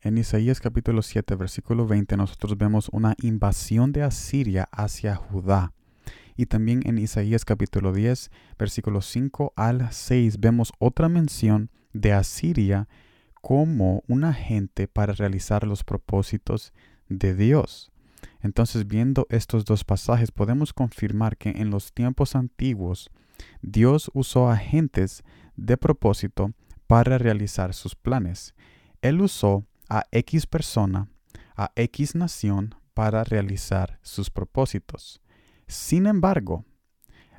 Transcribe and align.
En 0.00 0.16
Isaías 0.16 0.60
capítulo 0.60 1.02
7, 1.02 1.34
versículo 1.34 1.84
20, 1.84 2.16
nosotros 2.16 2.56
vemos 2.56 2.88
una 2.92 3.16
invasión 3.20 3.90
de 3.90 4.04
Asiria 4.04 4.68
hacia 4.70 5.16
Judá. 5.16 5.72
Y 6.36 6.46
también 6.46 6.82
en 6.84 6.98
Isaías 6.98 7.44
capítulo 7.44 7.92
10, 7.92 8.30
versículo 8.56 9.00
5 9.00 9.54
al 9.56 9.92
6, 9.92 10.38
vemos 10.38 10.72
otra 10.78 11.08
mención 11.08 11.72
de 11.92 12.12
Asiria 12.12 12.86
como 13.40 14.04
un 14.06 14.22
agente 14.22 14.86
para 14.86 15.14
realizar 15.14 15.66
los 15.66 15.82
propósitos 15.82 16.72
de 17.08 17.34
Dios. 17.34 17.90
Entonces, 18.40 18.86
viendo 18.86 19.26
estos 19.30 19.64
dos 19.64 19.82
pasajes, 19.82 20.30
podemos 20.30 20.72
confirmar 20.72 21.36
que 21.36 21.50
en 21.50 21.70
los 21.70 21.92
tiempos 21.92 22.36
antiguos 22.36 23.10
Dios 23.62 24.12
usó 24.14 24.48
agentes 24.48 25.24
de 25.56 25.76
propósito 25.76 26.52
para 26.86 27.18
realizar 27.18 27.74
sus 27.74 27.96
planes. 27.96 28.54
Él 29.02 29.20
usó 29.20 29.64
a 29.88 30.04
X 30.12 30.46
persona, 30.46 31.08
a 31.56 31.72
X 31.76 32.14
nación 32.14 32.74
para 32.94 33.24
realizar 33.24 33.98
sus 34.02 34.30
propósitos. 34.30 35.20
Sin 35.66 36.06
embargo, 36.06 36.64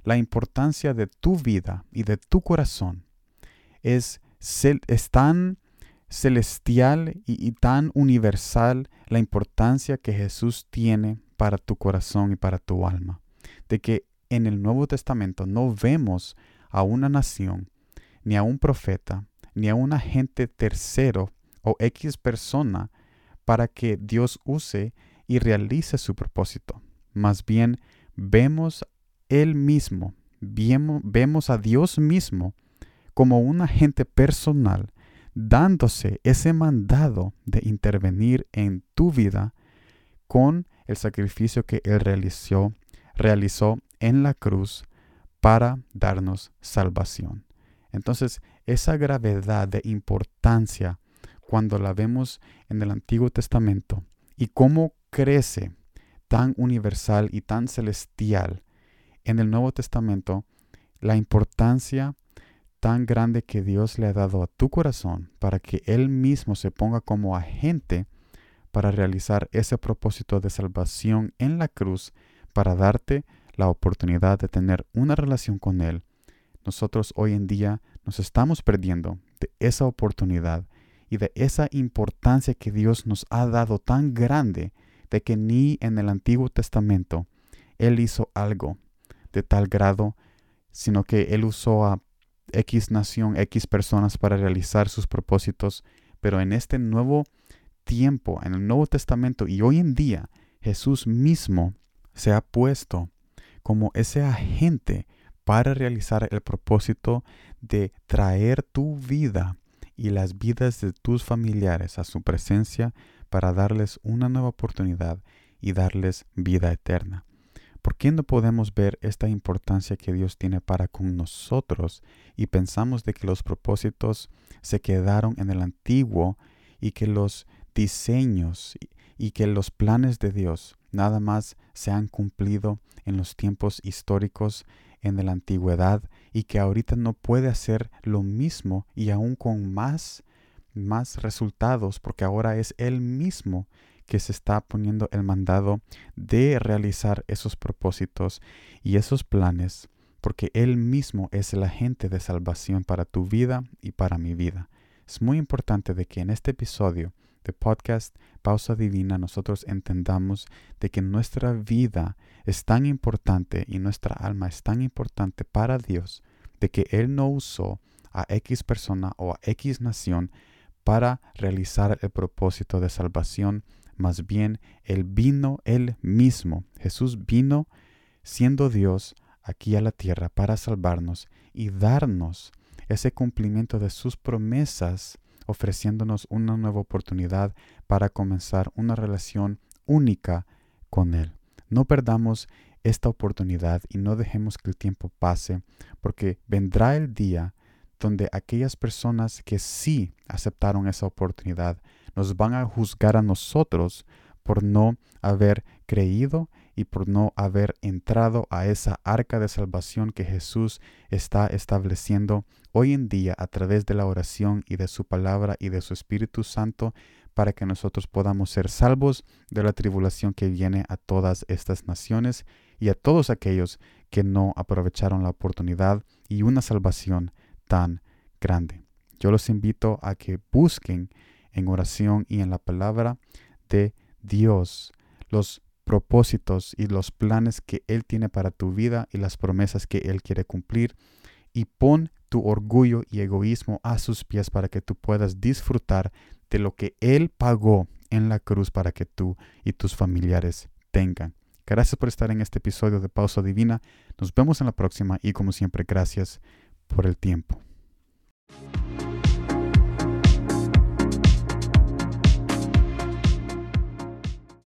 la 0.03 0.17
importancia 0.17 0.93
de 0.93 1.07
tu 1.07 1.35
vida 1.35 1.85
y 1.91 2.03
de 2.03 2.17
tu 2.17 2.41
corazón 2.41 3.05
es, 3.81 4.21
tan 5.11 5.57
celestial 6.09 7.21
y, 7.25 7.51
tan 7.51 7.91
universal 7.93 8.89
la 9.07 9.19
importancia 9.19 9.97
que 9.97 10.13
Jesús 10.13 10.67
tiene 10.69 11.19
para 11.37 11.57
tu 11.57 11.75
corazón 11.75 12.31
y 12.31 12.35
para 12.35 12.59
tu 12.59 12.87
alma. 12.87 13.21
De 13.67 13.79
que 13.79 14.05
en 14.29 14.47
el 14.47 14.61
Nuevo 14.61 14.87
Testamento 14.87 15.45
no 15.45 15.73
vemos 15.73 16.35
a 16.69 16.83
una 16.83 17.09
nación, 17.09 17.69
ni 18.23 18.35
a 18.35 18.43
un 18.43 18.59
profeta, 18.59 19.25
ni 19.55 19.69
a 19.69 19.75
un 19.75 19.93
agente 19.93 20.47
tercero 20.47 21.33
o 21.69 21.75
X 21.79 22.17
persona 22.17 22.91
para 23.45 23.67
que 23.67 23.97
Dios 23.97 24.39
use 24.43 24.93
y 25.27 25.39
realice 25.39 25.97
su 25.97 26.15
propósito. 26.15 26.81
Más 27.13 27.45
bien 27.45 27.79
vemos 28.15 28.85
Él 29.27 29.55
mismo, 29.55 30.13
vemos 30.39 31.49
a 31.49 31.57
Dios 31.57 31.99
mismo 31.99 32.53
como 33.13 33.39
un 33.39 33.61
agente 33.61 34.05
personal 34.05 34.93
dándose 35.35 36.19
ese 36.23 36.53
mandado 36.53 37.33
de 37.45 37.61
intervenir 37.63 38.47
en 38.51 38.83
tu 38.95 39.11
vida 39.11 39.53
con 40.27 40.67
el 40.87 40.97
sacrificio 40.97 41.65
que 41.65 41.81
Él 41.83 41.99
realizó, 41.99 42.73
realizó 43.15 43.79
en 43.99 44.23
la 44.23 44.33
cruz 44.33 44.83
para 45.39 45.79
darnos 45.93 46.51
salvación. 46.61 47.45
Entonces, 47.91 48.41
esa 48.65 48.97
gravedad 48.97 49.67
de 49.67 49.81
importancia 49.83 50.99
cuando 51.49 51.79
la 51.79 51.93
vemos 51.93 52.39
en 52.69 52.79
el 52.83 52.91
Antiguo 52.91 53.31
Testamento 53.31 54.03
y 54.37 54.49
cómo 54.49 54.93
crece 55.09 55.71
tan 56.27 56.53
universal 56.57 57.27
y 57.31 57.41
tan 57.41 57.67
celestial 57.67 58.61
en 59.23 59.39
el 59.39 59.49
Nuevo 59.49 59.71
Testamento, 59.71 60.45
la 60.99 61.15
importancia 61.15 62.13
tan 62.79 63.07
grande 63.07 63.41
que 63.41 63.63
Dios 63.63 63.97
le 63.97 64.05
ha 64.05 64.13
dado 64.13 64.43
a 64.43 64.47
tu 64.47 64.69
corazón 64.69 65.31
para 65.39 65.57
que 65.57 65.81
Él 65.87 66.07
mismo 66.07 66.53
se 66.53 66.69
ponga 66.69 67.01
como 67.01 67.35
agente 67.35 68.05
para 68.69 68.91
realizar 68.91 69.49
ese 69.51 69.79
propósito 69.79 70.39
de 70.39 70.51
salvación 70.51 71.33
en 71.39 71.57
la 71.57 71.67
cruz, 71.67 72.13
para 72.53 72.75
darte 72.75 73.25
la 73.55 73.69
oportunidad 73.69 74.37
de 74.37 74.49
tener 74.49 74.85
una 74.93 75.15
relación 75.15 75.57
con 75.57 75.81
Él. 75.81 76.03
Nosotros 76.63 77.11
hoy 77.15 77.33
en 77.33 77.47
día 77.47 77.81
nos 78.05 78.19
estamos 78.19 78.61
perdiendo 78.61 79.17
de 79.39 79.49
esa 79.57 79.85
oportunidad 79.85 80.67
y 81.09 81.17
de 81.17 81.31
esa 81.35 81.67
importancia 81.71 82.53
que 82.53 82.71
Dios 82.71 83.05
nos 83.05 83.25
ha 83.29 83.45
dado 83.47 83.79
tan 83.79 84.13
grande 84.13 84.73
de 85.09 85.21
que 85.21 85.37
ni 85.37 85.77
en 85.81 85.97
el 85.97 86.09
Antiguo 86.09 86.49
Testamento 86.49 87.27
Él 87.77 87.99
hizo 87.99 88.29
algo 88.33 88.77
de 89.33 89.43
tal 89.43 89.67
grado, 89.67 90.15
sino 90.71 91.03
que 91.03 91.33
Él 91.33 91.45
usó 91.45 91.85
a 91.85 92.01
X 92.51 92.91
nación, 92.91 93.37
X 93.37 93.67
personas 93.67 94.17
para 94.17 94.37
realizar 94.37 94.89
sus 94.89 95.07
propósitos, 95.07 95.83
pero 96.19 96.41
en 96.41 96.53
este 96.53 96.79
nuevo 96.79 97.25
tiempo, 97.83 98.39
en 98.43 98.53
el 98.53 98.67
Nuevo 98.67 98.87
Testamento 98.87 99.47
y 99.47 99.61
hoy 99.61 99.79
en 99.79 99.95
día, 99.95 100.29
Jesús 100.61 101.07
mismo 101.07 101.73
se 102.13 102.31
ha 102.33 102.41
puesto 102.41 103.09
como 103.63 103.91
ese 103.93 104.21
agente 104.21 105.07
para 105.43 105.73
realizar 105.73 106.27
el 106.31 106.41
propósito 106.41 107.23
de 107.61 107.93
traer 108.05 108.61
tu 108.61 108.97
vida 108.97 109.57
y 109.99 110.11
las 110.11 110.39
vidas 110.39 110.79
de 110.79 110.93
tus 110.93 111.25
familiares 111.25 111.99
a 111.99 112.05
su 112.05 112.21
presencia 112.21 112.93
para 113.29 113.51
darles 113.51 113.99
una 114.01 114.29
nueva 114.29 114.47
oportunidad 114.47 115.19
y 115.59 115.73
darles 115.73 116.25
vida 116.35 116.71
eterna. 116.71 117.25
¿Por 117.81 117.95
qué 117.95 118.11
no 118.11 118.23
podemos 118.23 118.73
ver 118.73 118.97
esta 119.01 119.27
importancia 119.27 119.97
que 119.97 120.13
Dios 120.13 120.37
tiene 120.37 120.61
para 120.61 120.87
con 120.87 121.17
nosotros 121.17 122.01
y 122.37 122.47
pensamos 122.47 123.03
de 123.03 123.13
que 123.13 123.27
los 123.27 123.43
propósitos 123.43 124.29
se 124.61 124.79
quedaron 124.79 125.35
en 125.37 125.49
el 125.49 125.61
antiguo 125.61 126.37
y 126.79 126.91
que 126.91 127.05
los 127.05 127.45
diseños 127.75 128.77
y 129.17 129.31
que 129.31 129.47
los 129.47 129.69
planes 129.69 130.17
de 130.19 130.31
Dios 130.31 130.77
nada 130.91 131.19
más 131.19 131.57
se 131.73 131.91
han 131.91 132.07
cumplido 132.07 132.79
en 133.03 133.17
los 133.17 133.35
tiempos 133.35 133.81
históricos 133.83 134.65
en 135.01 135.23
la 135.25 135.31
antigüedad 135.31 136.03
y 136.33 136.43
que 136.43 136.59
ahorita 136.59 136.95
no 136.95 137.13
puede 137.13 137.47
hacer 137.47 137.89
lo 138.03 138.23
mismo 138.23 138.85
y 138.95 139.09
aún 139.09 139.35
con 139.35 139.73
más 139.73 140.23
más 140.73 141.21
resultados 141.21 141.99
porque 141.99 142.23
ahora 142.23 142.57
es 142.57 142.75
él 142.77 143.01
mismo 143.01 143.67
que 144.09 144.19
se 144.19 144.31
está 144.31 144.59
poniendo 144.59 145.07
el 145.11 145.23
mandado 145.23 145.81
de 146.15 146.57
realizar 146.59 147.23
esos 147.27 147.55
propósitos 147.55 148.41
y 148.81 148.97
esos 148.97 149.23
planes, 149.23 149.87
porque 150.19 150.49
Él 150.55 150.77
mismo 150.77 151.29
es 151.31 151.53
el 151.53 151.63
agente 151.63 152.09
de 152.09 152.19
salvación 152.19 152.83
para 152.83 153.05
tu 153.05 153.25
vida 153.25 153.63
y 153.81 153.91
para 153.91 154.17
mi 154.17 154.33
vida. 154.33 154.67
Es 155.07 155.21
muy 155.21 155.37
importante 155.37 155.93
de 155.93 156.07
que 156.07 156.21
en 156.21 156.31
este 156.31 156.51
episodio 156.51 157.13
de 157.43 157.53
podcast 157.53 158.15
Divina 158.75 159.19
nosotros 159.19 159.63
entendamos 159.67 160.47
de 160.79 160.89
que 160.89 161.01
nuestra 161.01 161.53
vida 161.53 162.17
es 162.45 162.65
tan 162.65 162.87
importante 162.87 163.63
y 163.67 163.77
nuestra 163.77 164.15
alma 164.15 164.47
es 164.47 164.63
tan 164.63 164.81
importante 164.81 165.45
para 165.45 165.77
Dios, 165.77 166.23
de 166.59 166.69
que 166.69 166.87
Él 166.89 167.13
no 167.13 167.27
usó 167.27 167.79
a 168.11 168.25
X 168.27 168.63
persona 168.63 169.13
o 169.17 169.33
a 169.33 169.39
X 169.43 169.81
nación 169.81 170.31
para 170.83 171.21
realizar 171.35 171.99
el 172.01 172.09
propósito 172.09 172.79
de 172.79 172.89
salvación 172.89 173.63
más 173.97 174.25
bien 174.25 174.59
Él 174.83 175.03
vino 175.03 175.59
Él 175.63 175.95
mismo. 176.01 176.63
Jesús 176.79 177.27
vino 177.27 177.67
siendo 178.23 178.69
Dios 178.69 179.15
aquí 179.43 179.75
a 179.75 179.81
la 179.81 179.91
tierra 179.91 180.29
para 180.29 180.57
salvarnos 180.57 181.27
y 181.53 181.69
darnos 181.69 182.51
ese 182.87 183.11
cumplimiento 183.11 183.77
de 183.77 183.91
sus 183.91 184.17
promesas, 184.17 185.19
ofreciéndonos 185.49 186.27
una 186.29 186.57
nueva 186.57 186.79
oportunidad 186.79 187.55
para 187.87 188.09
comenzar 188.09 188.71
una 188.75 188.95
relación 188.95 189.59
única 189.85 190.45
con 190.91 191.15
Él. 191.15 191.33
No 191.69 191.85
perdamos 191.85 192.47
esta 192.83 193.09
oportunidad 193.09 193.81
y 193.89 193.97
no 193.97 194.15
dejemos 194.15 194.57
que 194.57 194.69
el 194.69 194.77
tiempo 194.77 195.11
pase, 195.17 195.63
porque 196.01 196.37
vendrá 196.47 196.95
el 196.95 197.13
día 197.13 197.55
donde 197.99 198.29
aquellas 198.31 198.75
personas 198.75 199.41
que 199.43 199.59
sí 199.59 200.13
aceptaron 200.27 200.87
esa 200.87 201.07
oportunidad 201.07 201.81
nos 202.15 202.37
van 202.37 202.53
a 202.53 202.65
juzgar 202.65 203.17
a 203.17 203.21
nosotros 203.21 204.05
por 204.43 204.63
no 204.63 204.97
haber 205.21 205.63
creído 205.85 206.49
y 206.79 206.85
por 206.85 207.09
no 207.09 207.33
haber 207.35 207.75
entrado 207.81 208.47
a 208.49 208.65
esa 208.65 209.01
arca 209.03 209.37
de 209.37 209.49
salvación 209.49 210.11
que 210.11 210.23
Jesús 210.23 210.79
está 211.09 211.45
estableciendo 211.47 212.45
hoy 212.71 212.93
en 212.93 213.09
día 213.09 213.35
a 213.37 213.47
través 213.47 213.85
de 213.85 213.95
la 213.95 214.05
oración 214.05 214.63
y 214.65 214.77
de 214.77 214.87
su 214.87 215.03
palabra 215.03 215.57
y 215.59 215.67
de 215.67 215.81
su 215.81 215.93
Espíritu 215.93 216.45
Santo 216.45 216.93
para 217.33 217.51
que 217.51 217.65
nosotros 217.65 218.07
podamos 218.07 218.49
ser 218.51 218.69
salvos 218.69 219.25
de 219.49 219.61
la 219.61 219.73
tribulación 219.73 220.33
que 220.33 220.47
viene 220.47 220.85
a 220.87 220.95
todas 220.95 221.43
estas 221.49 221.85
naciones 221.85 222.45
y 222.79 222.87
a 222.87 222.93
todos 222.93 223.29
aquellos 223.29 223.77
que 224.09 224.23
no 224.23 224.53
aprovecharon 224.55 225.21
la 225.21 225.31
oportunidad 225.31 226.05
y 226.29 226.43
una 226.43 226.61
salvación 226.61 227.33
tan 227.67 228.01
grande. 228.39 228.85
Yo 229.19 229.31
los 229.31 229.49
invito 229.49 229.99
a 230.01 230.15
que 230.15 230.39
busquen 230.49 231.09
en 231.51 231.67
oración 231.67 232.25
y 232.29 232.39
en 232.39 232.49
la 232.49 232.57
palabra 232.57 233.17
de 233.67 233.93
Dios 234.21 234.93
los 235.27 235.61
propósitos 235.89 236.75
y 236.77 236.85
los 236.85 237.09
planes 237.09 237.61
que 237.61 237.81
Él 237.87 238.05
tiene 238.05 238.29
para 238.29 238.51
tu 238.51 238.75
vida 238.75 239.09
y 239.11 239.17
las 239.17 239.37
promesas 239.37 239.87
que 239.87 239.97
Él 239.97 240.21
quiere 240.21 240.45
cumplir 240.45 240.95
y 241.51 241.65
pon 241.65 242.11
tu 242.29 242.47
orgullo 242.47 243.01
y 243.09 243.21
egoísmo 243.21 243.79
a 243.81 243.97
sus 243.97 244.23
pies 244.23 244.51
para 244.51 244.69
que 244.69 244.81
tú 244.81 244.93
puedas 244.93 245.41
disfrutar 245.41 246.11
de 246.51 246.59
lo 246.59 246.75
que 246.75 246.95
Él 246.99 247.29
pagó 247.35 247.87
en 248.11 248.29
la 248.29 248.37
cruz 248.37 248.69
para 248.69 248.91
que 248.91 249.05
tú 249.05 249.35
y 249.63 249.73
tus 249.73 249.95
familiares 249.95 250.69
tengan. 250.91 251.33
Gracias 251.65 251.95
por 251.95 252.07
estar 252.07 252.29
en 252.29 252.41
este 252.41 252.59
episodio 252.59 252.99
de 252.99 253.09
Pausa 253.09 253.41
Divina. 253.41 253.81
Nos 254.19 254.31
vemos 254.31 254.61
en 254.61 254.67
la 254.67 254.73
próxima 254.73 255.17
y 255.23 255.33
como 255.33 255.51
siempre, 255.51 255.85
gracias 255.87 256.39
por 256.85 257.07
el 257.07 257.17
tiempo. 257.17 257.59